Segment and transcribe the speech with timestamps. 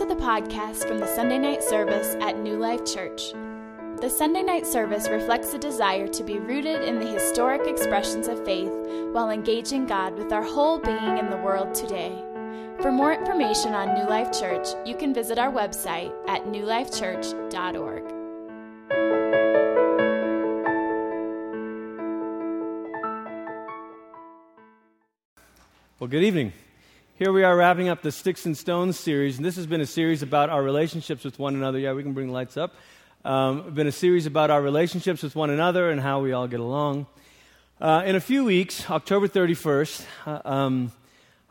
[0.00, 3.32] to the podcast from the Sunday night service at New Life Church.
[4.00, 8.42] The Sunday night service reflects a desire to be rooted in the historic expressions of
[8.42, 8.72] faith
[9.12, 12.16] while engaging God with our whole being in the world today.
[12.80, 18.04] For more information on New Life Church, you can visit our website at newlifechurch.org.
[25.98, 26.54] Well, good evening.
[27.20, 29.86] Here we are wrapping up the Sticks and Stones series, and this has been a
[29.86, 31.78] series about our relationships with one another.
[31.78, 32.74] Yeah, we can bring the lights up.
[33.26, 36.60] Um, been a series about our relationships with one another and how we all get
[36.60, 37.04] along.
[37.78, 40.92] Uh, in a few weeks, October 31st, uh, um,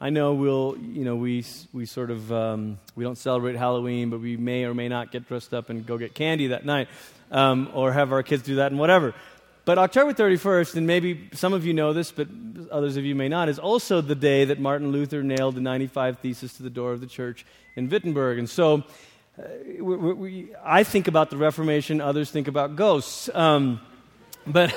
[0.02, 4.22] I know we'll, you know, we, we sort of, um, we don't celebrate Halloween, but
[4.22, 6.88] we may or may not get dressed up and go get candy that night,
[7.30, 9.14] um, or have our kids do that and whatever.
[9.70, 12.28] But October 31st, and maybe some of you know this, but
[12.72, 16.18] others of you may not, is also the day that Martin Luther nailed the 95
[16.18, 18.40] Thesis to the door of the church in Wittenberg.
[18.40, 18.84] And so
[19.38, 19.44] uh,
[19.80, 23.30] we, we, I think about the Reformation, others think about ghosts.
[23.36, 23.80] Um,
[24.48, 24.74] but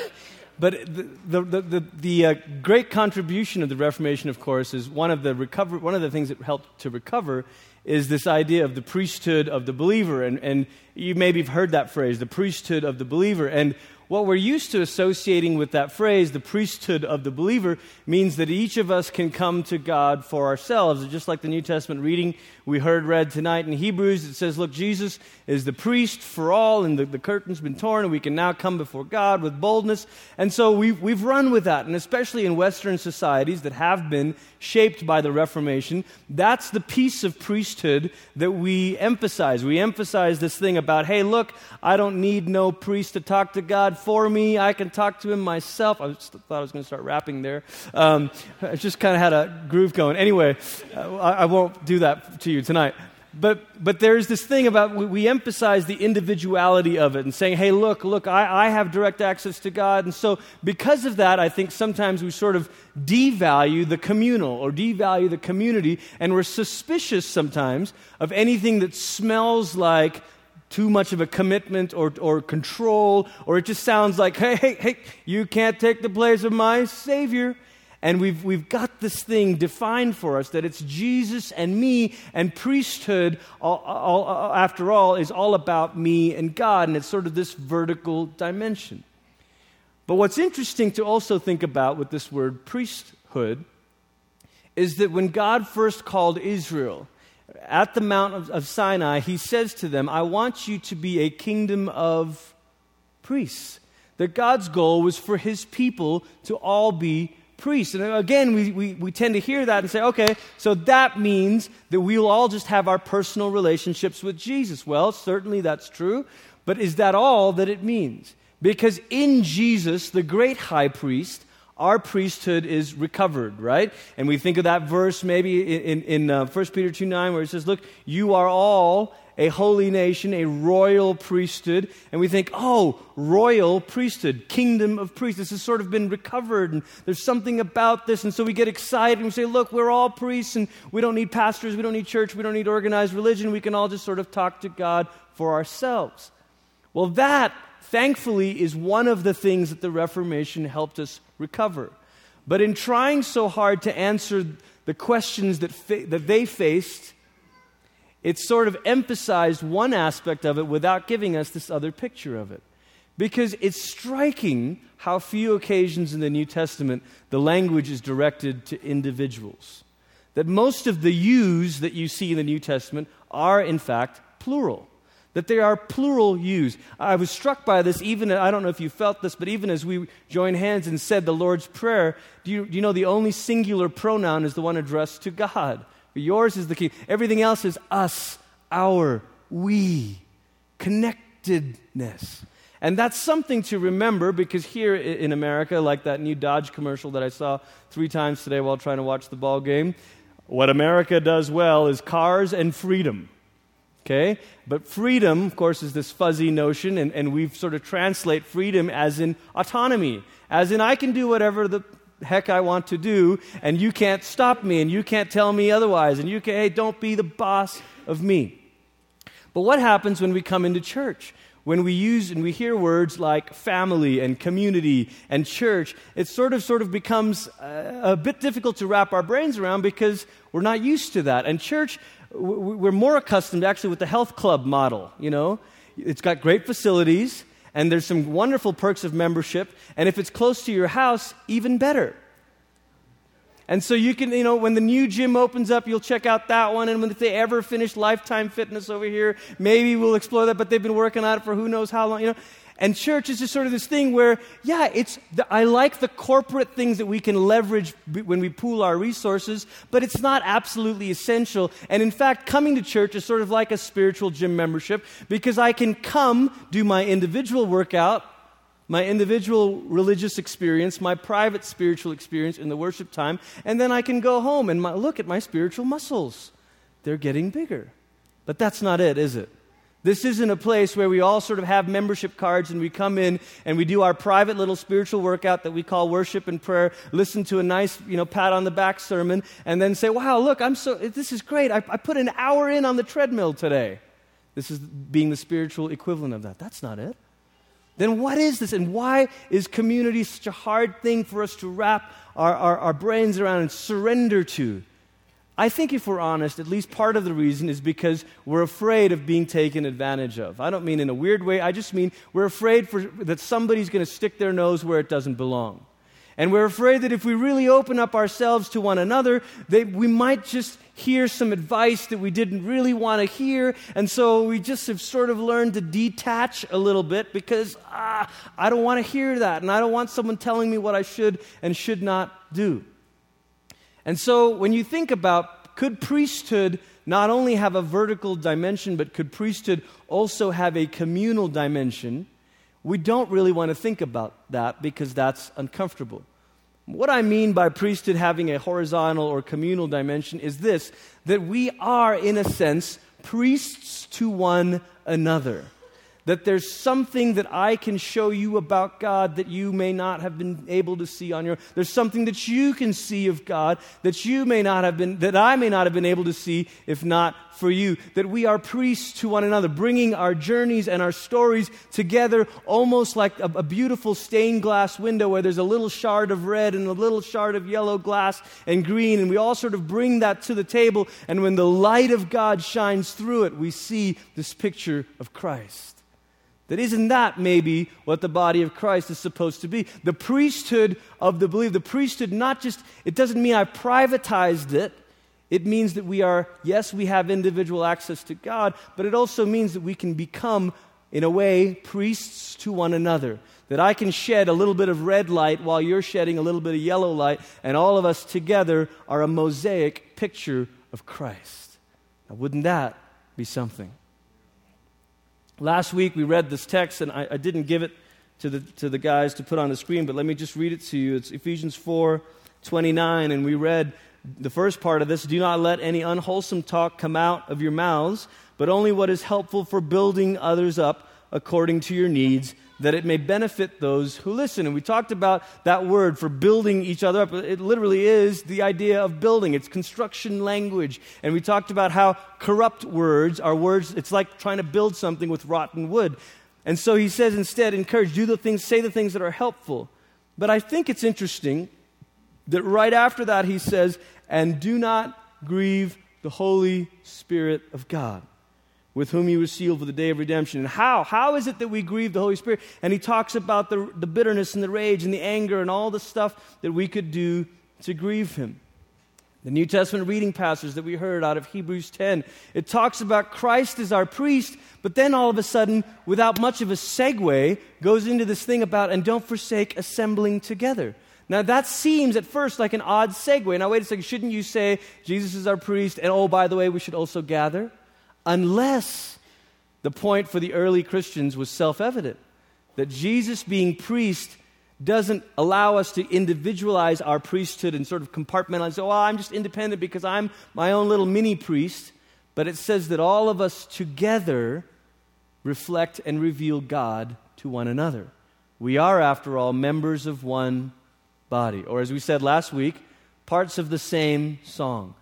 [0.58, 5.10] but the, the, the, the uh, great contribution of the Reformation, of course, is one
[5.10, 7.46] of the, recover, one of the things that helped to recover
[7.84, 10.22] is this idea of the priesthood of the believer.
[10.22, 13.48] And, and you maybe have heard that phrase, the priesthood of the believer.
[13.48, 13.74] And
[14.12, 18.50] what we're used to associating with that phrase, the priesthood of the believer, means that
[18.50, 21.06] each of us can come to God for ourselves.
[21.06, 22.34] Just like the New Testament reading
[22.66, 26.84] we heard read tonight in Hebrews, it says, Look, Jesus is the priest for all,
[26.84, 30.06] and the, the curtain's been torn, and we can now come before God with boldness.
[30.36, 31.86] And so we've, we've run with that.
[31.86, 37.24] And especially in Western societies that have been shaped by the Reformation, that's the piece
[37.24, 39.64] of priesthood that we emphasize.
[39.64, 41.52] We emphasize this thing about, hey, look,
[41.82, 44.58] I don't need no priest to talk to God for me.
[44.58, 46.00] I can talk to him myself.
[46.00, 47.64] I thought I was going to start rapping there.
[47.94, 50.16] Um, I just kind of had a groove going.
[50.16, 50.56] Anyway,
[50.96, 52.94] uh, I, I won't do that to you tonight.
[53.34, 57.56] But, but there's this thing about we, we, emphasize the individuality of it and saying,
[57.56, 60.04] hey, look, look, I, I have direct access to God.
[60.04, 64.70] And so, because of that, I think sometimes we sort of devalue the communal or
[64.70, 70.22] devalue the community, and we're suspicious sometimes of anything that smells like
[70.72, 74.74] too much of a commitment or, or control, or it just sounds like, hey, hey,
[74.74, 77.54] hey, you can't take the place of my Savior.
[78.04, 82.52] And we've, we've got this thing defined for us that it's Jesus and me, and
[82.52, 87.36] priesthood, all, all, after all, is all about me and God, and it's sort of
[87.36, 89.04] this vertical dimension.
[90.08, 93.64] But what's interesting to also think about with this word priesthood
[94.74, 97.06] is that when God first called Israel,
[97.60, 101.20] at the Mount of, of, Sinai, he says to them, I want you to be
[101.20, 102.54] a kingdom of
[103.22, 103.80] priests.
[104.18, 107.94] That God's goal was for his people to all be priests.
[107.94, 111.70] And again, we, we, we tend to hear that and say, okay, so that means
[111.90, 114.86] that we'll all just have our personal relationships with Jesus.
[114.86, 116.26] Well, certainly that's true,
[116.64, 118.34] but is that all that it means?
[118.60, 121.44] Because in Jesus, the great high priest,
[121.76, 123.92] our priesthood is recovered, right?
[124.16, 127.32] And we think of that verse maybe in, in, in uh, 1 Peter 2 9
[127.32, 131.88] where it says, Look, you are all a holy nation, a royal priesthood.
[132.10, 135.38] And we think, oh, royal priesthood, kingdom of priests.
[135.38, 138.24] This has sort of been recovered, and there's something about this.
[138.24, 141.14] And so we get excited and we say, look, we're all priests, and we don't
[141.14, 143.50] need pastors, we don't need church, we don't need organized religion.
[143.50, 146.30] We can all just sort of talk to God for ourselves.
[146.92, 147.54] Well, that
[147.92, 151.92] thankfully, is one of the things that the Reformation helped us recover.
[152.46, 154.46] But in trying so hard to answer
[154.86, 157.12] the questions that, fa- that they faced,
[158.22, 162.50] it sort of emphasized one aspect of it without giving us this other picture of
[162.50, 162.62] it.
[163.18, 168.82] Because it's striking how few occasions in the New Testament the language is directed to
[168.82, 169.84] individuals.
[170.32, 174.22] That most of the yous that you see in the New Testament are, in fact,
[174.38, 174.88] plural
[175.34, 176.76] that they are plural yous.
[177.00, 179.70] I was struck by this, even, I don't know if you felt this, but even
[179.70, 183.06] as we joined hands and said the Lord's Prayer, do you, do you know the
[183.06, 185.84] only singular pronoun is the one addressed to God?
[186.14, 186.90] Yours is the key.
[187.08, 188.38] Everything else is us,
[188.70, 190.20] our, we,
[190.78, 192.44] connectedness.
[192.82, 197.22] And that's something to remember because here in America, like that new Dodge commercial that
[197.22, 199.94] I saw three times today while trying to watch the ball game,
[200.46, 203.28] what America does well is cars and freedom.
[204.04, 204.38] Okay?
[204.66, 208.90] But freedom, of course, is this fuzzy notion, and, and we sort of translate freedom
[208.90, 211.82] as in autonomy, as in I can do whatever the
[212.22, 215.70] heck I want to do, and you can't stop me, and you can't tell me
[215.70, 218.58] otherwise, and you can, hey, don't be the boss of me.
[219.54, 221.34] But what happens when we come into church?
[221.64, 226.52] when we use and we hear words like family and community and church, it sort
[226.52, 230.60] of sort of becomes uh, a bit difficult to wrap our brains around because we're
[230.60, 231.46] not used to that.
[231.46, 231.98] And church,
[232.34, 235.58] we're more accustomed actually with the health club model, you know.
[235.96, 237.44] It's got great facilities
[237.74, 241.78] and there's some wonderful perks of membership, and if it's close to your house, even
[241.78, 242.14] better.
[243.68, 246.48] And so you can, you know, when the new gym opens up, you'll check out
[246.48, 246.88] that one.
[246.88, 250.56] And when, if they ever finish Lifetime Fitness over here, maybe we'll explore that.
[250.56, 252.36] But they've been working on it for who knows how long, you know.
[252.78, 256.08] And church is just sort of this thing where, yeah, it's the, I like the
[256.08, 257.94] corporate things that we can leverage
[258.24, 261.70] when we pool our resources, but it's not absolutely essential.
[261.88, 265.58] And in fact, coming to church is sort of like a spiritual gym membership because
[265.58, 268.24] I can come do my individual workout
[268.92, 274.02] my individual religious experience, my private spiritual experience in the worship time, and then I
[274.02, 276.52] can go home and my, look at my spiritual muscles.
[277.02, 277.90] They're getting bigger.
[278.44, 279.48] But that's not it, is it?
[280.02, 283.16] This isn't a place where we all sort of have membership cards and we come
[283.16, 286.92] in and we do our private little spiritual workout that we call worship and prayer,
[287.12, 290.36] listen to a nice, you know, pat on the back sermon, and then say, wow,
[290.38, 291.70] look, I'm so, this is great.
[291.70, 294.00] I, I put an hour in on the treadmill today.
[294.54, 296.58] This is being the spiritual equivalent of that.
[296.58, 297.16] That's not it.
[297.96, 298.72] Then what is this?
[298.72, 302.92] And why is community such a hard thing for us to wrap our, our, our,
[302.92, 304.82] brains around and surrender to?
[305.58, 309.12] I think if we're honest, at least part of the reason is because we're afraid
[309.12, 310.60] of being taken advantage of.
[310.60, 313.90] I don't mean in a weird way, I just mean we're afraid for, that somebody's
[313.90, 315.84] going to stick their nose where it doesn't belong.
[316.36, 320.06] And we're afraid that if we really open up ourselves to one another, they, we
[320.06, 323.74] might just hear some advice that we didn't really want to hear.
[323.94, 328.30] And so we just have sort of learned to detach a little bit because ah,
[328.56, 329.62] I don't want to hear that.
[329.62, 332.84] And I don't want someone telling me what I should and should not do.
[334.04, 339.12] And so when you think about could priesthood not only have a vertical dimension, but
[339.12, 342.26] could priesthood also have a communal dimension?
[342.84, 346.22] We don't really want to think about that because that's uncomfortable.
[346.86, 350.90] What I mean by priesthood having a horizontal or communal dimension is this
[351.26, 355.64] that we are, in a sense, priests to one another
[356.24, 360.38] that there's something that I can show you about God that you may not have
[360.38, 364.24] been able to see on your there's something that you can see of God that
[364.24, 367.04] you may not have been that I may not have been able to see if
[367.04, 367.96] not for you.
[368.14, 373.16] That we are priests to one another bringing our journeys and our stories together almost
[373.16, 376.86] like a, a beautiful stained glass window where there's a little shard of red and
[376.86, 379.18] a little shard of yellow glass and green.
[379.18, 381.08] And we all sort of bring that to the table.
[381.28, 386.01] And when the light of God shines through it we see this picture of Christ
[386.68, 389.86] that isn't that maybe what the body of Christ is supposed to be?
[390.04, 394.92] The priesthood of the believer, the priesthood not just, it doesn't mean I privatized it.
[395.50, 399.44] It means that we are, yes, we have individual access to God, but it also
[399.44, 400.72] means that we can become,
[401.10, 403.38] in a way, priests to one another.
[403.68, 406.62] That I can shed a little bit of red light while you're shedding a little
[406.62, 411.76] bit of yellow light, and all of us together are a mosaic picture of Christ.
[412.30, 412.96] Now, wouldn't that
[413.36, 413.90] be something?
[415.60, 417.92] Last week we read this text, and I, I, didn't give it
[418.38, 420.72] to the, to the guys to put on the screen, but let me just read
[420.72, 421.14] it to you.
[421.14, 422.22] It's Ephesians 4
[422.62, 423.92] 29, and we read
[424.38, 427.70] the first part of this Do not let any unwholesome talk come out of your
[427.70, 432.94] mouths, but only what is helpful for building others up according to your needs, that
[432.94, 434.66] it may benefit those who listen.
[434.66, 437.32] And we talked about that word for building each other up.
[437.32, 441.00] It literally is the idea of building, it's construction language.
[441.22, 445.28] And we talked about how corrupt words are words, it's like trying to build something
[445.28, 446.16] with rotten wood.
[446.64, 449.88] And so he says instead, encourage, do the things, say the things that are helpful.
[450.38, 451.68] But I think it's interesting
[452.48, 458.22] that right after that he says, and do not grieve the Holy Spirit of God
[458.94, 460.60] with whom you were sealed for the day of redemption.
[460.60, 461.04] And how?
[461.04, 462.60] How is it that we grieve the Holy Spirit?
[462.82, 465.90] And he talks about the, the bitterness and the rage and the anger and all
[465.90, 467.46] the stuff that we could do
[467.82, 468.60] to grieve him.
[469.44, 472.22] The New Testament reading passage that we heard out of Hebrews 10,
[472.54, 476.60] it talks about Christ as our priest, but then all of a sudden, without much
[476.60, 480.94] of a segue, goes into this thing about, and don't forsake assembling together.
[481.28, 483.58] Now, that seems at first like an odd segue.
[483.58, 486.54] Now, wait a second, shouldn't you say Jesus is our priest, and oh, by the
[486.54, 487.72] way, we should also gather?
[488.24, 489.18] Unless
[489.82, 492.18] the point for the early Christians was self evident
[492.76, 494.36] that Jesus being priest
[494.82, 499.80] doesn't allow us to individualize our priesthood and sort of compartmentalize, oh, I'm just independent
[499.80, 501.92] because I'm my own little mini priest.
[502.34, 504.64] But it says that all of us together
[505.44, 508.08] reflect and reveal God to one another.
[508.58, 510.72] We are, after all, members of one
[511.28, 511.64] body.
[511.64, 512.76] Or, as we said last week,
[513.26, 514.94] parts of the same song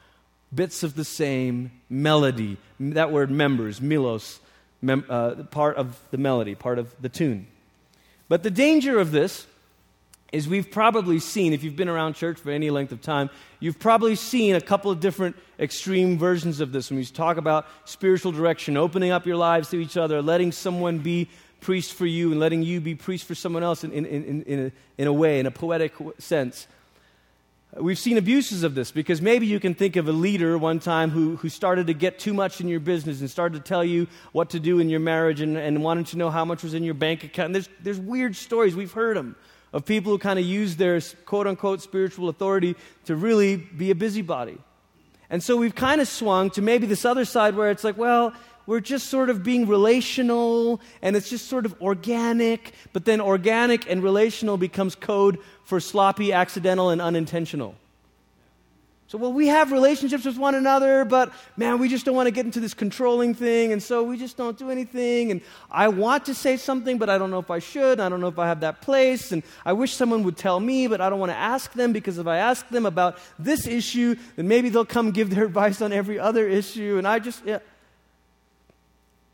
[0.54, 2.56] bits of the same melody.
[2.78, 4.40] That word members, milos,
[4.82, 7.46] mem- uh, part of the melody, part of the tune.
[8.28, 9.46] But the danger of this
[10.32, 13.80] is we've probably seen, if you've been around church for any length of time, you've
[13.80, 18.30] probably seen a couple of different extreme versions of this when we talk about spiritual
[18.30, 21.28] direction, opening up your lives to each other, letting someone be
[21.60, 24.58] priest for you and letting you be priest for someone else in, in, in, in,
[24.66, 26.66] a, in a way, in a poetic sense.
[27.76, 31.10] We've seen abuses of this because maybe you can think of a leader one time
[31.10, 34.08] who, who started to get too much in your business and started to tell you
[34.32, 36.82] what to do in your marriage and, and wanted to know how much was in
[36.82, 37.46] your bank account.
[37.46, 39.36] And there's, there's weird stories, we've heard them,
[39.72, 42.74] of people who kind of use their quote unquote spiritual authority
[43.04, 44.58] to really be a busybody.
[45.32, 48.34] And so we've kind of swung to maybe this other side where it's like, well,
[48.70, 53.90] we're just sort of being relational and it's just sort of organic, but then organic
[53.90, 57.74] and relational becomes code for sloppy, accidental, and unintentional.
[59.08, 62.30] So, well, we have relationships with one another, but man, we just don't want to
[62.30, 65.32] get into this controlling thing, and so we just don't do anything.
[65.32, 67.98] And I want to say something, but I don't know if I should.
[67.98, 69.32] I don't know if I have that place.
[69.32, 72.18] And I wish someone would tell me, but I don't want to ask them because
[72.18, 75.92] if I ask them about this issue, then maybe they'll come give their advice on
[75.92, 76.96] every other issue.
[76.96, 77.58] And I just, yeah.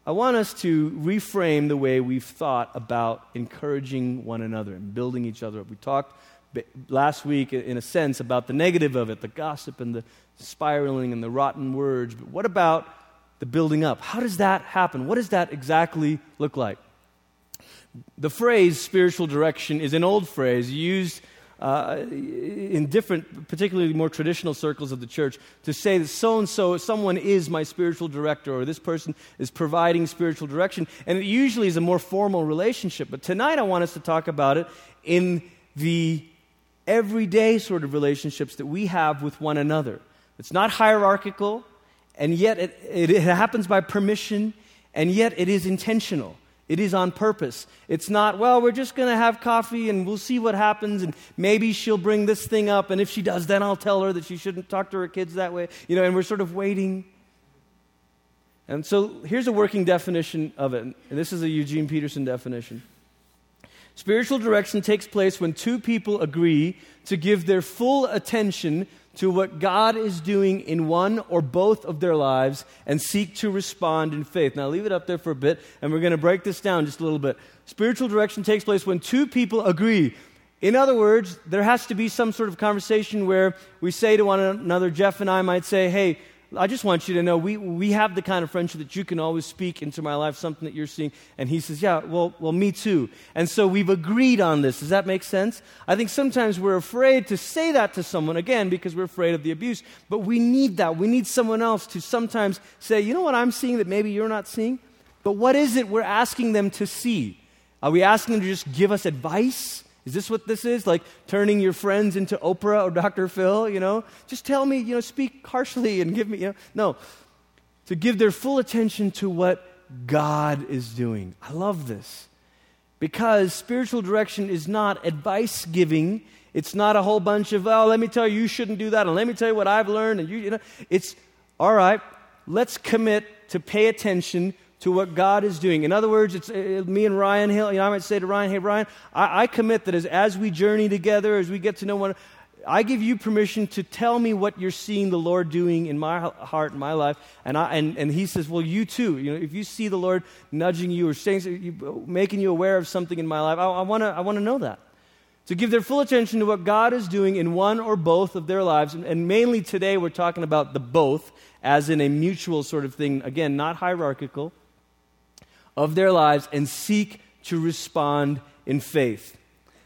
[0.06, 5.24] I want us to reframe the way we've thought about encouraging one another and building
[5.24, 5.68] each other up.
[5.68, 6.16] We talked
[6.88, 10.04] last week, in a sense, about the negative of it the gossip and the
[10.36, 12.14] spiraling and the rotten words.
[12.14, 12.86] But what about
[13.40, 14.00] the building up?
[14.00, 15.08] How does that happen?
[15.08, 16.78] What does that exactly look like?
[18.16, 21.20] The phrase spiritual direction is an old phrase used
[21.60, 26.48] uh, in different, particularly more traditional circles of the church, to say that so and
[26.48, 30.86] so, someone is my spiritual director, or this person is providing spiritual direction.
[31.06, 33.08] And it usually is a more formal relationship.
[33.10, 34.66] But tonight I want us to talk about it
[35.02, 35.42] in
[35.74, 36.24] the
[36.86, 40.00] everyday sort of relationships that we have with one another.
[40.38, 41.64] It's not hierarchical,
[42.16, 44.52] and yet it, it, it happens by permission,
[44.94, 46.36] and yet it is intentional.
[46.68, 47.66] It is on purpose.
[47.86, 51.14] It's not, well, we're just going to have coffee and we'll see what happens and
[51.36, 54.24] maybe she'll bring this thing up and if she does, then I'll tell her that
[54.24, 55.68] she shouldn't talk to her kids that way.
[55.86, 57.04] You know, and we're sort of waiting.
[58.66, 60.82] And so here's a working definition of it.
[60.82, 62.82] And this is a Eugene Peterson definition.
[63.94, 69.58] Spiritual direction takes place when two people agree to give their full attention to what
[69.58, 74.24] God is doing in one or both of their lives and seek to respond in
[74.24, 74.56] faith.
[74.56, 76.86] Now, leave it up there for a bit, and we're going to break this down
[76.86, 77.36] just a little bit.
[77.64, 80.14] Spiritual direction takes place when two people agree.
[80.62, 84.24] In other words, there has to be some sort of conversation where we say to
[84.24, 86.18] one another, Jeff and I might say, hey,
[86.56, 89.04] I just want you to know we, we have the kind of friendship that you
[89.04, 91.12] can always speak into my life, something that you're seeing.
[91.38, 93.08] And he says, Yeah, well, well, me too.
[93.34, 94.80] And so we've agreed on this.
[94.80, 95.62] Does that make sense?
[95.86, 99.42] I think sometimes we're afraid to say that to someone, again, because we're afraid of
[99.42, 99.82] the abuse.
[100.08, 100.96] But we need that.
[100.96, 104.28] We need someone else to sometimes say, You know what I'm seeing that maybe you're
[104.28, 104.78] not seeing?
[105.22, 107.40] But what is it we're asking them to see?
[107.82, 109.84] Are we asking them to just give us advice?
[110.06, 110.86] Is this what this is?
[110.86, 113.28] Like turning your friends into Oprah or Dr.
[113.28, 114.04] Phil, you know?
[114.28, 116.54] Just tell me, you know, speak harshly and give me, you know.
[116.74, 116.96] No.
[117.86, 119.66] To give their full attention to what
[120.06, 121.34] God is doing.
[121.42, 122.28] I love this.
[123.00, 126.22] Because spiritual direction is not advice giving.
[126.54, 129.06] It's not a whole bunch of, oh, let me tell you, you shouldn't do that,
[129.06, 130.58] and let me tell you what I've learned, and you, you know.
[130.88, 131.14] It's,
[131.60, 132.00] all right,
[132.46, 135.84] let's commit to pay attention to what God is doing.
[135.84, 137.72] In other words, it's uh, me and Ryan Hill.
[137.72, 140.36] You know, I might say to Ryan, "Hey, Ryan, I, I commit that as, as
[140.36, 142.14] we journey together, as we get to know one,
[142.66, 146.20] I give you permission to tell me what you're seeing the Lord doing in my
[146.20, 149.18] heart and my life." And I and, and he says, "Well, you too.
[149.18, 152.86] You know, if you see the Lord nudging you or saying, making you aware of
[152.86, 154.78] something in my life, I, I want to I want to know that."
[155.46, 158.48] to give their full attention to what God is doing in one or both of
[158.48, 158.94] their lives.
[158.94, 161.30] And mainly today, we're talking about the both,
[161.62, 163.22] as in a mutual sort of thing.
[163.22, 164.52] Again, not hierarchical
[165.76, 169.36] of their lives and seek to respond in faith.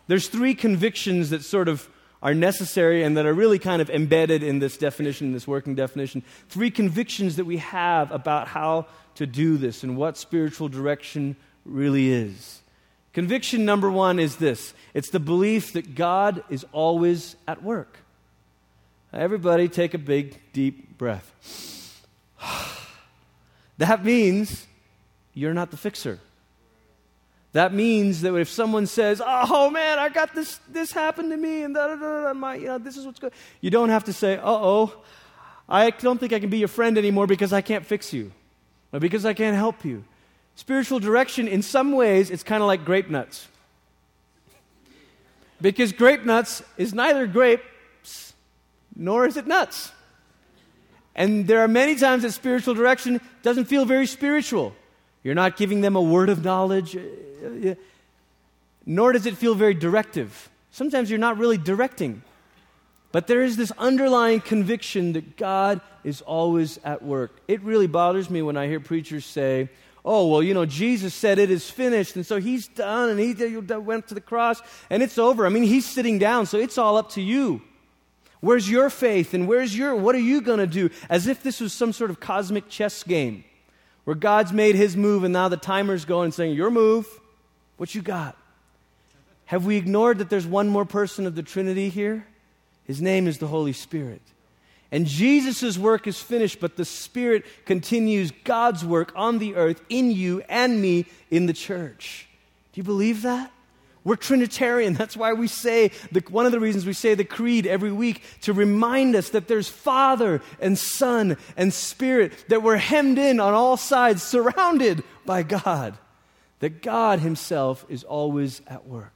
[0.07, 1.89] There's three convictions that sort of
[2.23, 5.75] are necessary and that are really kind of embedded in this definition, in this working
[5.75, 6.23] definition.
[6.49, 12.11] Three convictions that we have about how to do this and what spiritual direction really
[12.11, 12.61] is.
[13.13, 17.99] Conviction number one is this it's the belief that God is always at work.
[19.13, 22.05] Everybody take a big, deep breath.
[23.79, 24.67] that means
[25.41, 26.21] you're not the fixer.
[27.53, 31.63] That means that if someone says, "Oh man, I got this this happened to me,"
[31.63, 34.13] and da da da, my, you know, this is what's good, you don't have to
[34.13, 34.93] say, "Uh oh,
[35.67, 38.33] I don't think I can be your friend anymore because I can't fix you,
[38.93, 40.05] or because I can't help you."
[40.57, 43.49] Spiritual direction, in some ways, it's kind of like grape nuts,
[45.61, 48.35] because grape nuts is neither grapes
[48.95, 49.91] nor is it nuts.
[51.17, 54.77] And there are many times that spiritual direction doesn't feel very spiritual.
[55.23, 56.97] You're not giving them a word of knowledge,
[58.87, 60.49] nor does it feel very directive.
[60.71, 62.23] Sometimes you're not really directing.
[63.13, 67.33] But there is this underlying conviction that God is always at work.
[67.49, 69.69] It really bothers me when I hear preachers say,
[70.05, 73.57] oh, well, you know, Jesus said it is finished, and so he's done, and he
[73.57, 75.45] went to the cross, and it's over.
[75.45, 77.61] I mean, he's sitting down, so it's all up to you.
[78.41, 80.89] Where's your faith, and where's your, what are you going to do?
[81.11, 83.45] As if this was some sort of cosmic chess game
[84.05, 87.07] where God's made his move, and now the timer's going saying, Your move,
[87.77, 88.37] what you got?
[89.47, 92.27] Have we ignored that there's one more person of the Trinity here?
[92.85, 94.23] His name is the Holy Spirit.
[94.93, 100.11] And Jesus' work is finished, but the Spirit continues God's work on the earth in
[100.11, 102.29] you and me in the church.
[102.73, 103.53] Do you believe that?
[104.05, 104.95] We're Trinitarian.
[104.95, 108.23] That's why we say, the, one of the reasons we say the creed every week
[108.43, 113.55] to remind us that there's Father and Son and Spirit, that we're hemmed in on
[113.55, 115.99] all sides, surrounded by God,
[116.61, 119.13] that God Himself is always at work.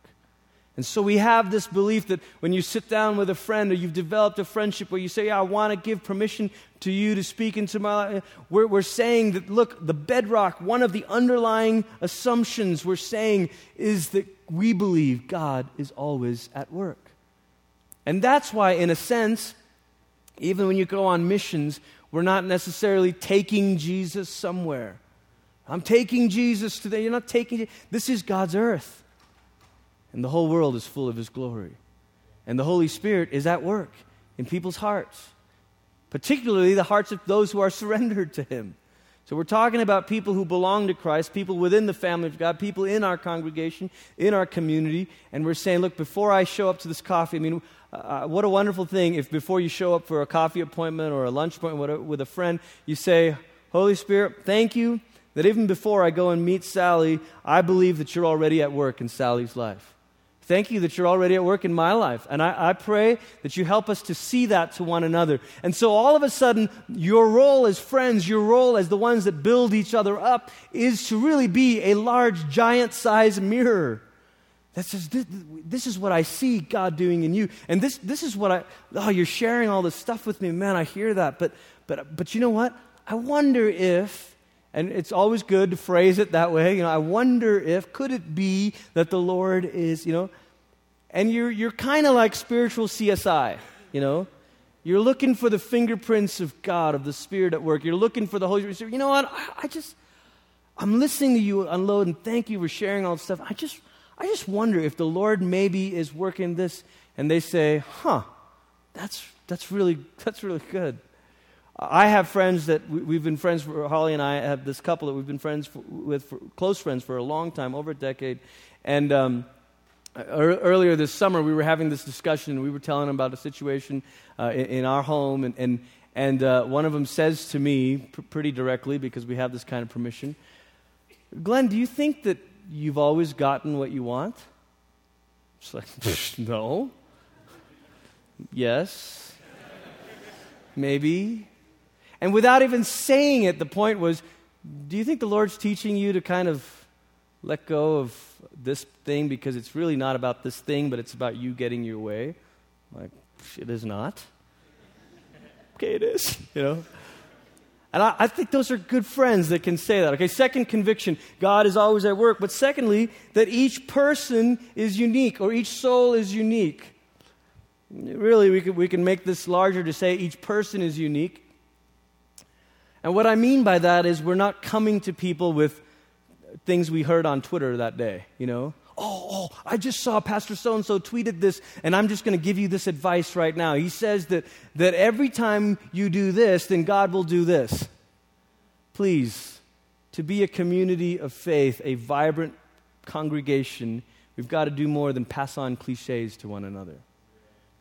[0.77, 3.75] And so we have this belief that when you sit down with a friend or
[3.75, 6.51] you've developed a friendship where you say, yeah, I want to give permission
[6.81, 10.83] to you to speak into my life, we're, we're saying that, look, the bedrock, one
[10.83, 16.99] of the underlying assumptions we're saying is that we believe God is always at work.
[18.07, 19.55] And that's why, in a sense,
[20.39, 24.99] even when you go on missions, we're not necessarily taking Jesus somewhere.
[25.67, 27.03] I'm taking Jesus today.
[27.03, 27.71] You're not taking it.
[27.91, 29.05] This is God's earth
[30.15, 31.73] and the whole world is full of His glory.
[32.47, 33.93] And the Holy Spirit is at work
[34.39, 35.29] in people's hearts,
[36.09, 38.77] particularly the hearts of those who are surrendered to Him.
[39.27, 42.59] So we're talking about people who belong to Christ, people within the family of God,
[42.59, 46.79] people in our congregation, in our community, and we're saying, look, before I show up
[46.81, 49.95] to this coffee, I mean, uh, uh what a wonderful thing if before you show
[49.95, 53.35] up for a coffee appointment or a lunch appointment with a friend, you say,
[53.73, 55.01] Holy Spirit, thank you
[55.33, 59.01] that even before I go and meet Sally, I believe that you're already at work
[59.01, 59.94] in Sally's life.
[60.47, 62.27] Thank you that you're already at work in my life.
[62.29, 65.41] And I, I, pray that you help us to see that to one another.
[65.63, 69.25] And so all of a sudden, your role as friends, your role as the ones
[69.25, 74.03] that build each other up, is to really be a large, giant sized mirror.
[74.75, 75.25] That says, this,
[75.65, 77.49] this, is what I see God doing in you.
[77.67, 80.51] And this, this is what I, oh, you're sharing all this stuff with me.
[80.51, 81.39] Man, I hear that.
[81.39, 81.53] But,
[81.87, 82.77] but, but you know what?
[83.07, 84.34] I wonder if
[84.75, 86.77] and it's always good to phrase it that way.
[86.77, 90.31] You know, I wonder if, could it be that the Lord is, you know,
[91.11, 93.59] and you're, you're kind of like spiritual CSI,
[93.93, 94.27] you know?
[94.83, 97.85] You're looking for the fingerprints of God, of the Spirit at work.
[97.85, 98.93] You're looking for the Holy Spirit.
[98.93, 99.31] You know what?
[99.33, 99.95] I, I just,
[100.77, 103.41] I'm listening to you unload, and thank you for sharing all this stuff.
[103.49, 103.81] I just,
[104.19, 106.83] I just wonder if the Lord maybe is working this,
[107.17, 108.25] and they say, huh,
[108.93, 110.99] that's, that's, really, that's really good.
[111.91, 115.09] I have friends that we, have been friends for, Holly and I have this couple
[115.09, 117.95] that we've been friends for, with, for, close friends for a long time, over a
[117.95, 118.39] decade.
[118.85, 119.45] And um,
[120.17, 124.03] earlier this summer, we were having this discussion, we were telling them about a situation
[124.39, 125.45] uh, in, in, our home.
[125.45, 129.37] And, and, and uh, one of them says to me, pr- pretty directly, because we
[129.37, 130.37] have this kind of permission,
[131.43, 132.39] Glenn, do you think that
[132.71, 134.37] you've always gotten what you want?
[135.61, 135.87] It's like,
[136.39, 136.91] no.
[138.53, 139.33] Yes.
[140.77, 141.49] Maybe.
[142.25, 144.23] And without even saying it, the point was
[144.89, 146.65] do you think the Lord's teaching you to kind of
[147.43, 148.19] let go of
[148.57, 151.99] this thing because it's really not about this thing, but it's about you getting your
[151.99, 152.35] way?
[152.93, 153.11] Like,
[153.59, 154.25] it is not.
[155.77, 156.85] okay, it is, you know?
[157.93, 160.15] And I, I, think those are good friends that can say that.
[160.15, 162.39] Okay, second conviction God is always at work.
[162.41, 166.87] But secondly, that each person is unique or each soul is unique.
[167.91, 171.44] Really, we can, we can make this larger to say each person is unique.
[173.05, 175.79] And what I mean by that is we're not coming to people with
[176.65, 178.73] things we heard on Twitter that day, you know?
[178.97, 182.39] Oh, oh, I just saw Pastor so and so tweeted this, and I'm just going
[182.39, 183.75] to give you this advice right now.
[183.75, 187.89] He says that, that every time you do this, then God will do this.
[188.95, 189.61] Please,
[190.13, 192.55] to be a community of faith, a vibrant
[193.05, 194.03] congregation,
[194.37, 196.97] we've got to do more than pass on cliches to one another.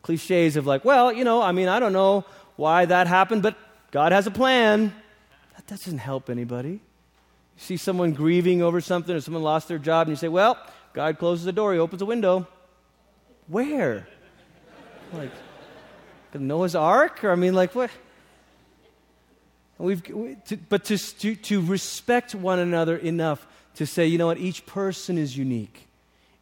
[0.02, 3.56] Cliches of like, well, you know, I mean, I don't know why that happened, but
[3.90, 4.92] God has a plan.
[5.56, 6.70] That doesn't help anybody.
[6.70, 6.80] You
[7.56, 10.58] see someone grieving over something or someone lost their job, and you say, Well,
[10.92, 12.46] God closes the door, He opens a window.
[13.48, 14.06] Where?
[15.12, 15.30] Like,
[16.32, 17.22] the Noah's Ark?
[17.24, 17.90] Or, I mean, like, what?
[19.78, 24.26] We've, we, to, but to, to, to respect one another enough to say, you know
[24.26, 25.88] what, each person is unique,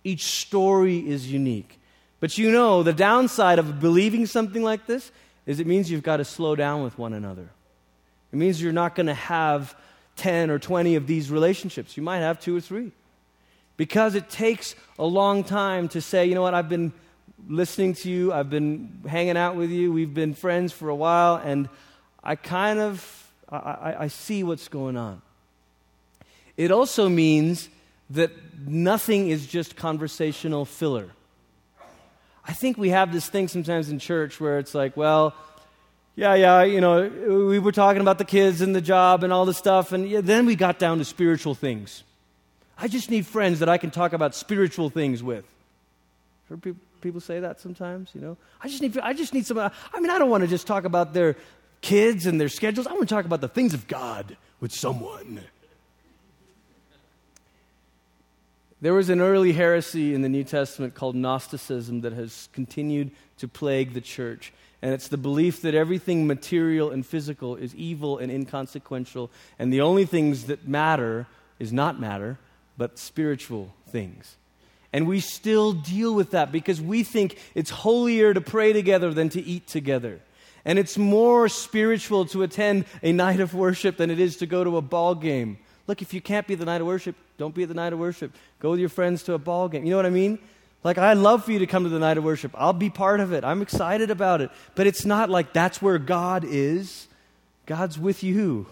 [0.05, 1.79] each story is unique.
[2.20, 5.11] But you know, the downside of believing something like this
[5.44, 7.48] is it means you've got to slow down with one another.
[8.33, 9.77] It means you're not going to have
[10.16, 11.97] 10 or 20 of these relationships.
[11.97, 12.92] You might have two or three.
[13.77, 16.92] Because it takes a long time to say, you know what, I've been
[17.49, 21.37] listening to you, I've been hanging out with you, we've been friends for a while,
[21.37, 21.68] and
[22.23, 25.23] I kind of I, I, I see what's going on.
[26.57, 27.68] It also means
[28.11, 28.31] that
[28.66, 31.11] nothing is just conversational filler.
[32.47, 35.35] I think we have this thing sometimes in church where it's like, well,
[36.14, 37.09] yeah, yeah, you know,
[37.48, 40.20] we were talking about the kids and the job and all this stuff, and yeah,
[40.20, 42.03] then we got down to spiritual things.
[42.77, 45.44] I just need friends that I can talk about spiritual things with.
[46.48, 48.37] Heard people, people say that sometimes, you know?
[48.61, 50.66] I just need, I just need some, uh, I mean, I don't want to just
[50.66, 51.37] talk about their
[51.81, 52.87] kids and their schedules.
[52.87, 55.40] I want to talk about the things of God with someone.
[58.81, 63.46] There was an early heresy in the New Testament called Gnosticism that has continued to
[63.46, 64.53] plague the church.
[64.83, 69.81] And it's the belief that everything material and physical is evil and inconsequential, and the
[69.81, 71.29] only things that matter
[71.61, 72.38] is not matter,
[72.77, 74.37] but spiritual things.
[74.92, 79.29] And we still deal with that because we think it's holier to pray together than
[79.31, 80.21] to eat together.
[80.64, 84.64] And it's more spiritual to attend a night of worship than it is to go
[84.64, 85.59] to a ball game.
[85.87, 87.92] Look, if you can't be at the night of worship, don't be at the night
[87.92, 88.33] of worship.
[88.61, 89.85] Go with your friends to a ball game.
[89.85, 90.38] You know what I mean?
[90.85, 92.53] Like, I'd love for you to come to the night of worship.
[92.57, 93.45] I'll be part of it.
[93.45, 94.51] I'm excited about it.
[94.75, 97.07] But it's not like that's where God is.
[97.66, 98.66] God's with you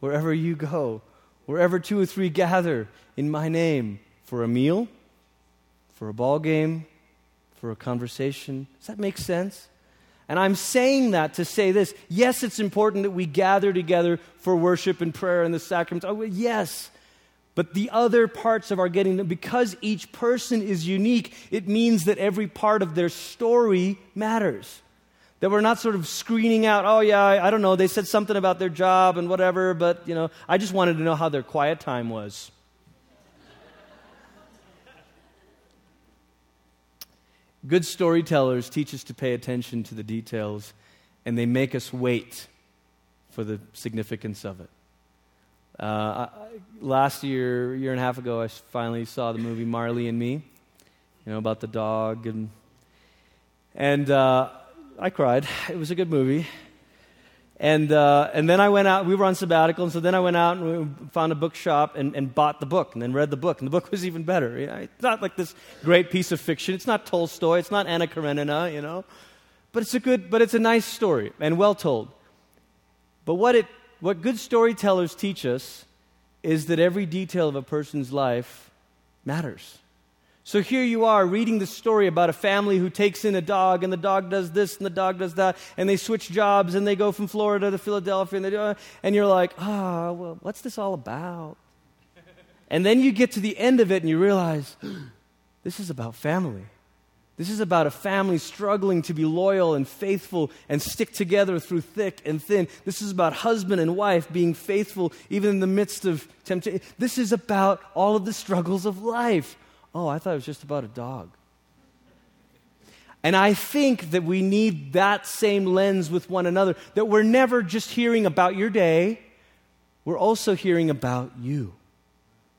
[0.00, 1.00] wherever you go,
[1.46, 4.88] wherever two or three gather in my name for a meal,
[5.94, 6.84] for a ball game,
[7.54, 8.66] for a conversation.
[8.78, 9.68] Does that make sense?
[10.28, 11.94] And I'm saying that to say this.
[12.08, 16.04] Yes, it's important that we gather together for worship and prayer and the sacraments.
[16.04, 16.90] Oh, yes.
[17.56, 22.18] But the other parts of our getting, because each person is unique, it means that
[22.18, 24.82] every part of their story matters.
[25.40, 28.06] That we're not sort of screening out, oh, yeah, I, I don't know, they said
[28.06, 31.30] something about their job and whatever, but, you know, I just wanted to know how
[31.30, 32.50] their quiet time was.
[37.66, 40.74] Good storytellers teach us to pay attention to the details,
[41.24, 42.48] and they make us wait
[43.30, 44.68] for the significance of it.
[45.78, 46.28] Uh,
[46.80, 50.32] last year, year and a half ago, I finally saw the movie Marley and Me,
[50.32, 50.42] you
[51.26, 52.26] know, about the dog.
[52.26, 52.48] And,
[53.74, 54.48] and uh,
[54.98, 55.46] I cried.
[55.68, 56.46] It was a good movie.
[57.58, 60.20] And, uh, and then I went out, we were on sabbatical, and so then I
[60.20, 63.30] went out and we found a bookshop and, and bought the book and then read
[63.30, 63.60] the book.
[63.60, 64.58] And the book was even better.
[64.58, 66.74] You know, it's not like this great piece of fiction.
[66.74, 67.58] It's not Tolstoy.
[67.58, 69.04] It's not Anna Karenina, you know.
[69.72, 72.08] But it's a good, but it's a nice story and well told.
[73.26, 73.66] But what it
[74.00, 75.84] what good storytellers teach us
[76.42, 78.70] is that every detail of a person's life
[79.24, 79.78] matters.
[80.44, 83.82] So here you are reading the story about a family who takes in a dog,
[83.82, 86.86] and the dog does this and the dog does that, and they switch jobs and
[86.86, 90.38] they go from Florida to Philadelphia, and, they do, and you're like, ah, oh, well,
[90.42, 91.56] what's this all about?
[92.70, 94.76] and then you get to the end of it and you realize
[95.64, 96.66] this is about family.
[97.36, 101.82] This is about a family struggling to be loyal and faithful and stick together through
[101.82, 102.66] thick and thin.
[102.86, 106.80] This is about husband and wife being faithful even in the midst of temptation.
[106.98, 109.56] This is about all of the struggles of life.
[109.94, 111.30] Oh, I thought it was just about a dog.
[113.22, 117.62] And I think that we need that same lens with one another, that we're never
[117.62, 119.20] just hearing about your day,
[120.04, 121.74] we're also hearing about you.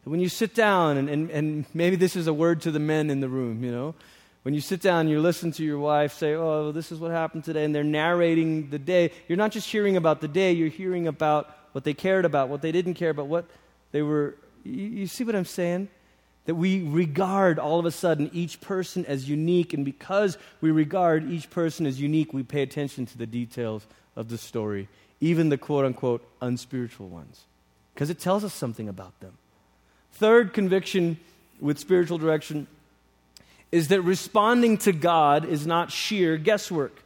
[0.03, 3.09] When you sit down, and, and, and maybe this is a word to the men
[3.09, 3.95] in the room, you know
[4.43, 7.11] when you sit down and you listen to your wife say, Oh, this is what
[7.11, 10.69] happened today, and they're narrating the day, you're not just hearing about the day, you're
[10.69, 13.45] hearing about what they cared about, what they didn't care about, what
[13.91, 14.35] they were.
[14.63, 15.89] You, you see what I'm saying?
[16.45, 21.29] That we regard all of a sudden each person as unique, and because we regard
[21.29, 24.87] each person as unique, we pay attention to the details of the story,
[25.19, 27.45] even the quote unquote unspiritual ones,
[27.93, 29.37] because it tells us something about them.
[30.13, 31.19] Third conviction
[31.59, 32.67] with spiritual direction
[33.71, 37.03] is that responding to God is not sheer guesswork.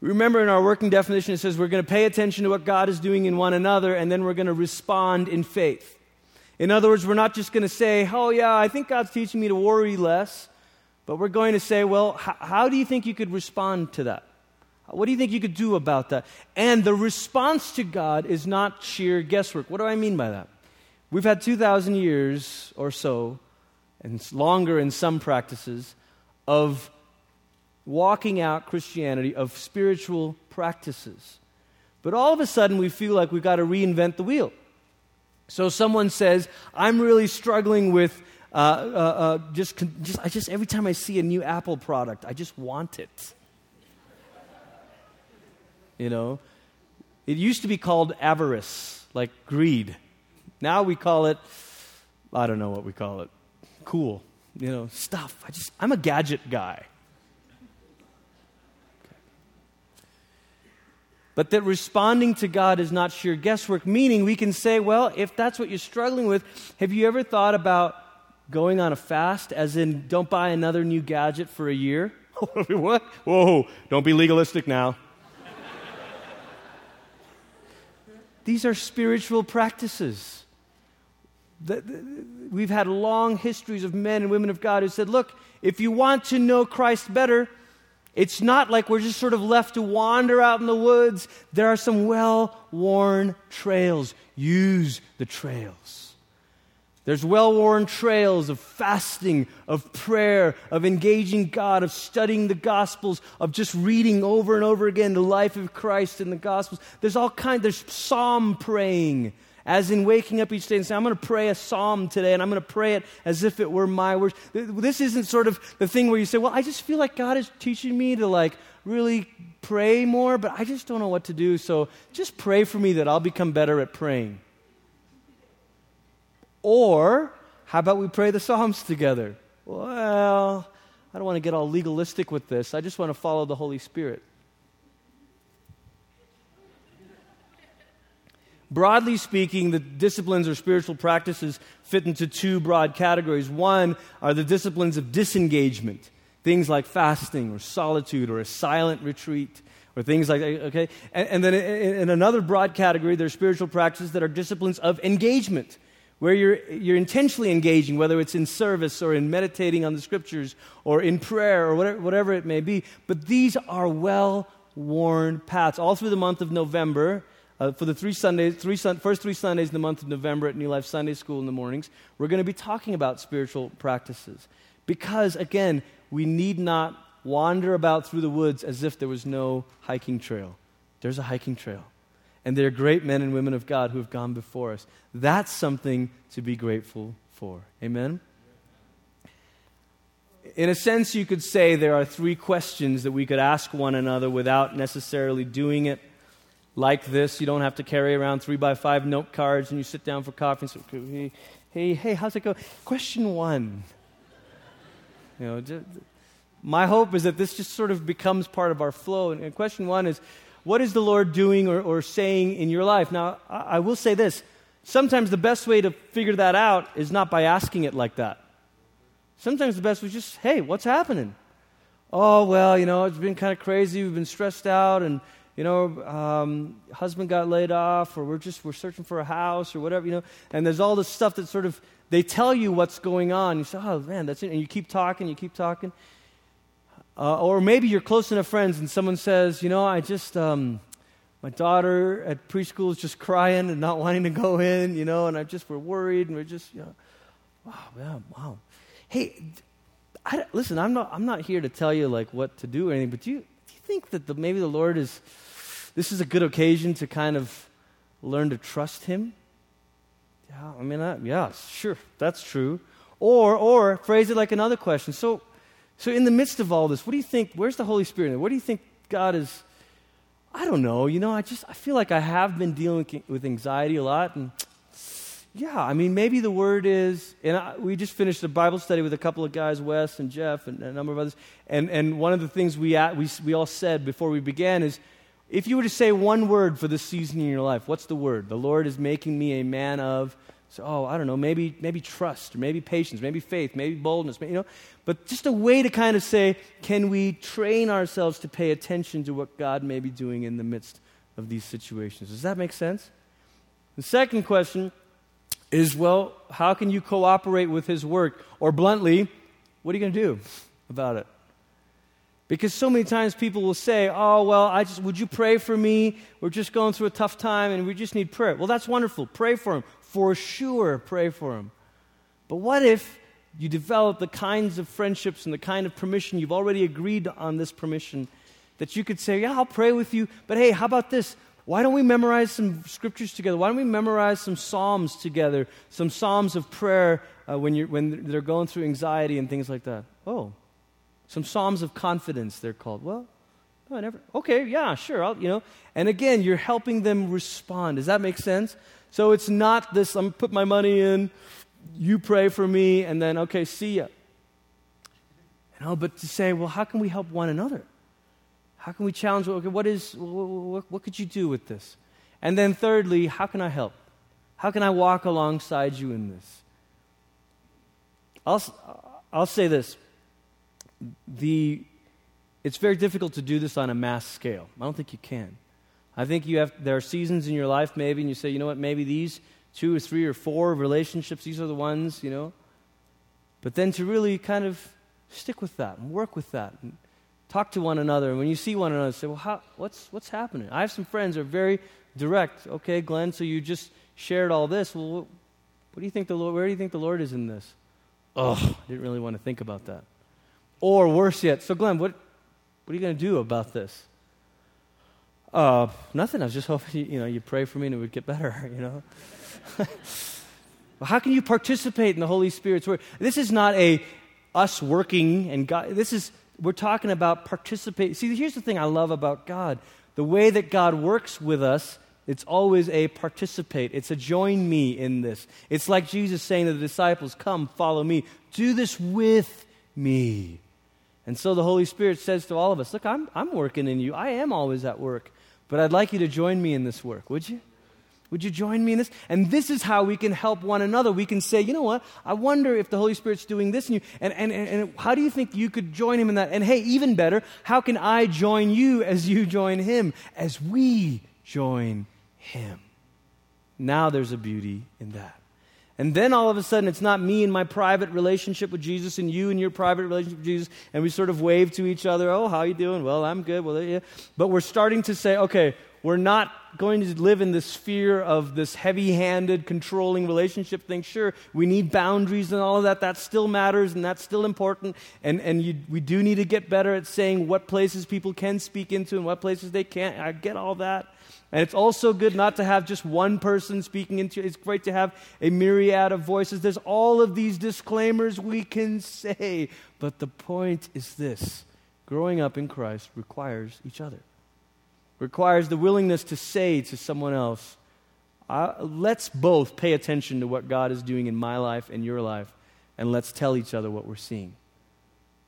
[0.00, 2.88] Remember, in our working definition, it says we're going to pay attention to what God
[2.88, 5.98] is doing in one another, and then we're going to respond in faith.
[6.58, 9.40] In other words, we're not just going to say, Oh, yeah, I think God's teaching
[9.40, 10.48] me to worry less,
[11.06, 14.04] but we're going to say, Well, h- how do you think you could respond to
[14.04, 14.22] that?
[14.88, 16.26] What do you think you could do about that?
[16.54, 19.68] And the response to God is not sheer guesswork.
[19.68, 20.48] What do I mean by that?
[21.10, 23.38] We've had 2,000 years or so
[24.02, 25.94] and longer in some practices,
[26.46, 26.90] of
[27.84, 31.38] walking out Christianity, of spiritual practices.
[32.02, 34.52] But all of a sudden, we feel like we've got to reinvent the wheel.
[35.48, 38.20] So someone says, I'm really struggling with
[38.52, 42.24] uh, uh, uh, just, just, I just, every time I see a new Apple product,
[42.24, 43.34] I just want it.
[45.98, 46.40] You know?
[47.26, 49.96] It used to be called avarice, like greed.
[50.60, 51.38] Now we call it,
[52.32, 53.30] I don't know what we call it,
[53.86, 54.22] cool,
[54.58, 55.42] you know, stuff.
[55.46, 56.84] I just, I'm a gadget guy.
[61.34, 65.36] But that responding to God is not sheer guesswork, meaning we can say, well, if
[65.36, 66.42] that's what you're struggling with,
[66.80, 67.94] have you ever thought about
[68.50, 72.12] going on a fast, as in don't buy another new gadget for a year?
[72.68, 73.02] what?
[73.24, 74.96] Whoa, don't be legalistic now.
[78.44, 80.45] These are spiritual practices.
[82.50, 85.90] We've had long histories of men and women of God who said, look, if you
[85.90, 87.48] want to know Christ better,
[88.14, 91.28] it's not like we're just sort of left to wander out in the woods.
[91.52, 94.14] There are some well worn trails.
[94.34, 96.14] Use the trails.
[97.04, 103.22] There's well worn trails of fasting, of prayer, of engaging God, of studying the Gospels,
[103.40, 106.80] of just reading over and over again the life of Christ in the Gospels.
[107.00, 109.34] There's all kinds, there's psalm praying
[109.66, 112.32] as in waking up each day and saying, I'm going to pray a psalm today
[112.32, 114.34] and I'm going to pray it as if it were my words.
[114.52, 117.36] This isn't sort of the thing where you say, Well, I just feel like God
[117.36, 119.26] is teaching me to like really
[119.60, 121.58] pray more, but I just don't know what to do.
[121.58, 124.40] So just pray for me that I'll become better at praying.
[126.62, 127.32] Or,
[127.66, 129.36] how about we pray the Psalms together?
[129.64, 130.66] Well,
[131.12, 132.74] I don't want to get all legalistic with this.
[132.74, 134.22] I just want to follow the Holy Spirit.
[138.70, 143.48] Broadly speaking, the disciplines or spiritual practices fit into two broad categories.
[143.48, 146.10] One are the disciplines of disengagement,
[146.42, 149.62] things like fasting or solitude or a silent retreat
[149.94, 150.88] or things like that, okay?
[151.12, 155.00] And, and then in another broad category, there are spiritual practices that are disciplines of
[155.02, 155.78] engagement,
[156.18, 160.56] where you're, you're intentionally engaging, whether it's in service or in meditating on the scriptures
[160.84, 162.84] or in prayer or whatever, whatever it may be.
[163.06, 165.78] But these are well worn paths.
[165.78, 167.24] All through the month of November,
[167.58, 170.46] uh, for the three Sundays, three sun, first three Sundays in the month of November
[170.48, 173.70] at New Life Sunday School in the mornings, we're going to be talking about spiritual
[173.78, 174.46] practices.
[174.86, 179.64] Because, again, we need not wander about through the woods as if there was no
[179.80, 180.56] hiking trail.
[181.00, 181.84] There's a hiking trail.
[182.44, 184.86] And there are great men and women of God who have gone before us.
[185.12, 187.62] That's something to be grateful for.
[187.82, 188.20] Amen?
[190.54, 193.96] In a sense, you could say there are three questions that we could ask one
[193.96, 196.00] another without necessarily doing it
[196.76, 197.40] like this.
[197.40, 200.22] You don't have to carry around three by five note cards and you sit down
[200.22, 201.32] for coffee and say,
[201.70, 202.54] hey, hey, how's it go?
[202.84, 203.82] Question one.
[205.40, 205.84] You know,
[206.62, 209.30] my hope is that this just sort of becomes part of our flow.
[209.30, 210.20] And, and question one is,
[210.64, 213.12] what is the Lord doing or, or saying in your life?
[213.12, 214.42] Now, I, I will say this.
[214.82, 218.42] Sometimes the best way to figure that out is not by asking it like that.
[219.38, 221.34] Sometimes the best was just, hey, what's happening?
[222.12, 224.02] Oh, well, you know, it's been kind of crazy.
[224.02, 225.20] We've been stressed out and
[225.56, 229.74] you know, um, husband got laid off, or we're just we're searching for a house,
[229.74, 230.22] or whatever, you know.
[230.50, 233.58] And there's all this stuff that sort of they tell you what's going on.
[233.58, 235.92] You say, oh man, that's it, and you keep talking, you keep talking.
[237.18, 240.80] Uh, or maybe you're close enough friends, and someone says, you know, I just um,
[241.40, 245.26] my daughter at preschool is just crying and not wanting to go in, you know,
[245.26, 246.94] and I just we're worried, and we're just, you know,
[247.64, 248.58] wow, yeah, wow.
[249.08, 249.42] Hey,
[250.26, 252.92] I, listen, I'm not I'm not here to tell you like what to do or
[252.92, 253.44] anything, but you
[253.86, 255.20] think that the, maybe the Lord is
[255.94, 257.68] this is a good occasion to kind of
[258.22, 259.32] learn to trust Him.
[260.50, 262.80] Yeah, I mean, uh, yeah, sure, that's true.
[263.18, 265.12] Or, or phrase it like another question.
[265.12, 265.40] So,
[265.96, 267.52] so in the midst of all this, what do you think?
[267.54, 268.36] Where's the Holy Spirit?
[268.38, 269.62] What do you think God is?
[270.54, 271.06] I don't know.
[271.06, 274.36] You know, I just I feel like I have been dealing with anxiety a lot,
[274.36, 274.50] and
[275.56, 277.34] yeah, I mean, maybe the word is.
[277.42, 280.30] And I, we just finished a Bible study with a couple of guys, Wes and
[280.30, 281.36] Jeff, and a number of others.
[281.66, 285.00] And and one of the things we we we all said before we began is
[285.48, 288.16] if you were to say one word for this season in your life, what's the
[288.16, 288.48] word?
[288.48, 290.36] The Lord is making me a man of,
[290.68, 294.38] so, oh, I don't know, maybe, maybe trust, or maybe patience, maybe faith, maybe boldness,
[294.40, 294.66] you know.
[295.04, 299.22] But just a way to kind of say, can we train ourselves to pay attention
[299.24, 300.98] to what God may be doing in the midst
[301.36, 302.30] of these situations?
[302.30, 303.10] Does that make sense?
[303.94, 304.90] The second question
[305.70, 308.44] is, well, how can you cooperate with His work?
[308.60, 309.28] Or bluntly,
[309.82, 310.40] what are you going to do
[310.88, 311.26] about it?
[312.48, 315.76] Because so many times people will say, Oh, well, I just, would you pray for
[315.76, 316.18] me?
[316.40, 318.54] We're just going through a tough time and we just need prayer.
[318.54, 319.26] Well, that's wonderful.
[319.26, 319.84] Pray for him.
[320.00, 321.72] For sure, pray for him.
[322.46, 323.18] But what if
[323.58, 327.56] you develop the kinds of friendships and the kind of permission you've already agreed on
[327.56, 328.28] this permission
[328.78, 330.28] that you could say, Yeah, I'll pray with you.
[330.46, 331.36] But hey, how about this?
[331.66, 333.56] Why don't we memorize some scriptures together?
[333.56, 335.66] Why don't we memorize some psalms together?
[335.90, 339.82] Some psalms of prayer uh, when, you're, when they're going through anxiety and things like
[339.84, 340.04] that.
[340.26, 340.52] Oh,
[341.28, 343.02] some Psalms of confidence, they're called.
[343.02, 343.26] Well,
[343.90, 344.20] No, I never.
[344.34, 345.24] Okay, yeah, sure.
[345.24, 345.62] I'll, you know.
[345.94, 347.96] And again, you're helping them respond.
[347.96, 348.76] Does that make sense?
[349.10, 351.30] So it's not this, I'm put my money in,
[351.96, 354.06] you pray for me, and then, okay, see ya.
[355.80, 357.82] You know, but to say, well, how can we help one another?
[358.86, 359.48] How can we challenge?
[359.48, 361.96] Okay, what is, what, what could you do with this?
[362.40, 363.92] And then thirdly, how can I help?
[364.58, 366.62] How can I walk alongside you in this?
[368.46, 368.62] I'll,
[369.32, 369.96] I'll say this.
[371.26, 371.82] The,
[372.62, 374.68] it's very difficult to do this on a mass scale.
[374.80, 375.56] I don't think you can.
[376.16, 378.60] I think you have, there are seasons in your life maybe, and you say, you
[378.60, 379.40] know what, maybe these
[379.74, 382.52] two or three or four relationships, these are the ones, you know.
[383.62, 384.80] But then to really kind of
[385.28, 386.96] stick with that and work with that and
[387.48, 388.30] talk to one another.
[388.30, 390.68] And when you see one another, say, well, how, what's, what's happening?
[390.70, 391.78] I have some friends who are very
[392.16, 392.66] direct.
[392.66, 394.94] Okay, Glenn, so you just shared all this.
[394.94, 395.26] Well,
[395.92, 397.72] what, do you think the Lord, where do you think the Lord is in this?
[398.34, 400.02] Oh, I didn't really want to think about that.
[400.80, 402.12] Or worse yet, so Glenn, what,
[402.84, 404.04] what are you going to do about this?
[405.52, 406.42] Uh, nothing.
[406.42, 408.26] I was just hoping you, you know you pray for me and it would get
[408.26, 408.70] better.
[408.76, 409.02] You know.
[411.02, 413.00] How can you participate in the Holy Spirit's work?
[413.18, 414.02] This is not a
[414.54, 415.90] us working and God.
[415.90, 418.16] This is we're talking about participate.
[418.16, 419.78] See, here's the thing I love about God:
[420.14, 421.98] the way that God works with us.
[422.26, 423.92] It's always a participate.
[423.94, 425.46] It's a join me in this.
[425.70, 428.24] It's like Jesus saying to the disciples, Come, follow me.
[428.52, 429.64] Do this with
[429.94, 430.58] me.
[431.24, 434.00] And so the Holy Spirit says to all of us, Look, I'm, I'm working in
[434.00, 434.12] you.
[434.12, 435.30] I am always at work.
[435.68, 437.60] But I'd like you to join me in this work, would you?
[438.30, 439.10] Would you join me in this?
[439.28, 441.12] And this is how we can help one another.
[441.12, 442.02] We can say, you know what?
[442.24, 444.00] I wonder if the Holy Spirit's doing this in you.
[444.20, 446.50] And, and, and how do you think you could join him in that?
[446.52, 451.22] And hey, even better, how can I join you as you join him, as we
[451.44, 452.06] join
[452.38, 452.80] him?
[453.78, 455.38] Now there's a beauty in that.
[455.98, 459.18] And then all of a sudden, it's not me and my private relationship with Jesus
[459.18, 462.04] and you and your private relationship with Jesus, and we sort of wave to each
[462.04, 463.02] other, oh, how you doing?
[463.02, 463.64] Well, I'm good.
[463.64, 464.00] Well, yeah.
[464.36, 465.74] But we're starting to say, okay,
[466.06, 471.02] we're not going to live in the sphere of this heavy handed, controlling relationship thing.
[471.02, 473.00] Sure, we need boundaries and all of that.
[473.00, 474.94] That still matters and that's still important.
[475.24, 478.60] And, and you, we do need to get better at saying what places people can
[478.60, 480.16] speak into and what places they can't.
[480.20, 481.12] I get all that.
[481.50, 484.46] And it's also good not to have just one person speaking into it.
[484.46, 486.60] It's great to have a myriad of voices.
[486.60, 489.70] There's all of these disclaimers we can say.
[489.98, 491.64] But the point is this
[492.06, 494.20] growing up in Christ requires each other,
[495.18, 497.76] requires the willingness to say to someone else,
[498.80, 502.52] let's both pay attention to what God is doing in my life and your life,
[502.98, 504.54] and let's tell each other what we're seeing.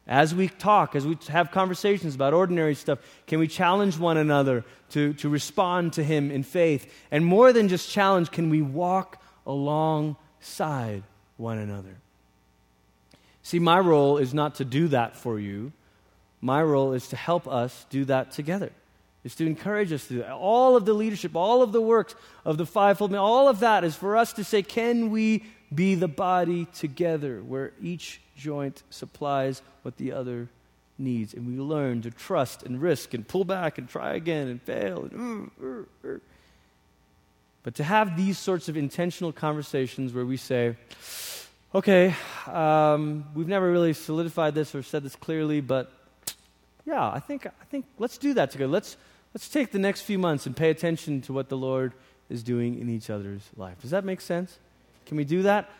[0.06, 4.64] As we talk, as we have conversations about ordinary stuff, can we challenge one another
[4.90, 6.90] to, to respond to Him in faith?
[7.10, 11.02] And more than just challenge, can we walk alongside
[11.36, 11.96] one another?
[13.42, 15.72] See, my role is not to do that for you.
[16.40, 18.72] My role is to help us do that together.
[19.28, 20.32] Is to encourage us that.
[20.32, 22.14] All of the leadership, all of the works
[22.46, 26.08] of the fivefold, all of that is for us to say, can we be the
[26.08, 30.48] body together where each joint supplies what the other
[30.98, 31.34] needs.
[31.34, 35.04] And we learn to trust and risk and pull back and try again and fail.
[35.04, 36.18] And, uh, uh, uh.
[37.64, 40.76] But to have these sorts of intentional conversations where we say,
[41.74, 42.14] okay,
[42.46, 45.92] um, we've never really solidified this or said this clearly, but
[46.86, 48.72] yeah, I think, I think let's do that together.
[48.72, 48.96] Let's,
[49.34, 51.92] let's take the next few months and pay attention to what the Lord
[52.28, 53.80] is doing in each other's life.
[53.80, 54.58] Does that make sense?
[55.06, 55.70] Can we do that?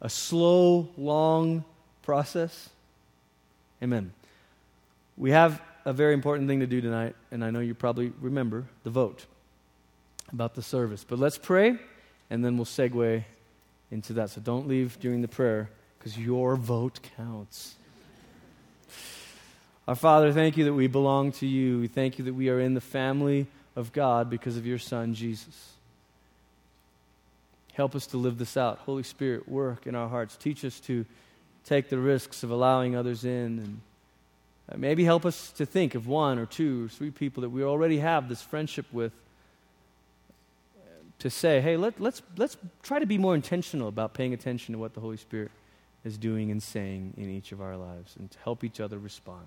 [0.00, 1.64] A slow, long
[2.02, 2.68] process?
[3.82, 4.12] Amen.
[5.16, 8.64] We have a very important thing to do tonight, and I know you probably remember
[8.82, 9.26] the vote
[10.32, 11.04] about the service.
[11.04, 11.78] But let's pray,
[12.30, 13.22] and then we'll segue
[13.90, 14.30] into that.
[14.30, 17.76] So don't leave during the prayer, because your vote counts.
[19.86, 21.78] Our Father, thank you that we belong to you.
[21.78, 25.12] We thank you that we are in the family of God because of your Son,
[25.12, 25.72] Jesus.
[27.74, 28.78] Help us to live this out.
[28.78, 30.36] Holy Spirit, work in our hearts.
[30.36, 31.04] Teach us to
[31.66, 33.80] take the risks of allowing others in and
[34.72, 37.62] uh, maybe help us to think of one or two or three people that we
[37.62, 39.12] already have this friendship with
[41.18, 44.78] to say, hey, let, let's, let's try to be more intentional about paying attention to
[44.78, 45.50] what the Holy Spirit
[46.04, 49.46] is doing and saying in each of our lives and to help each other respond.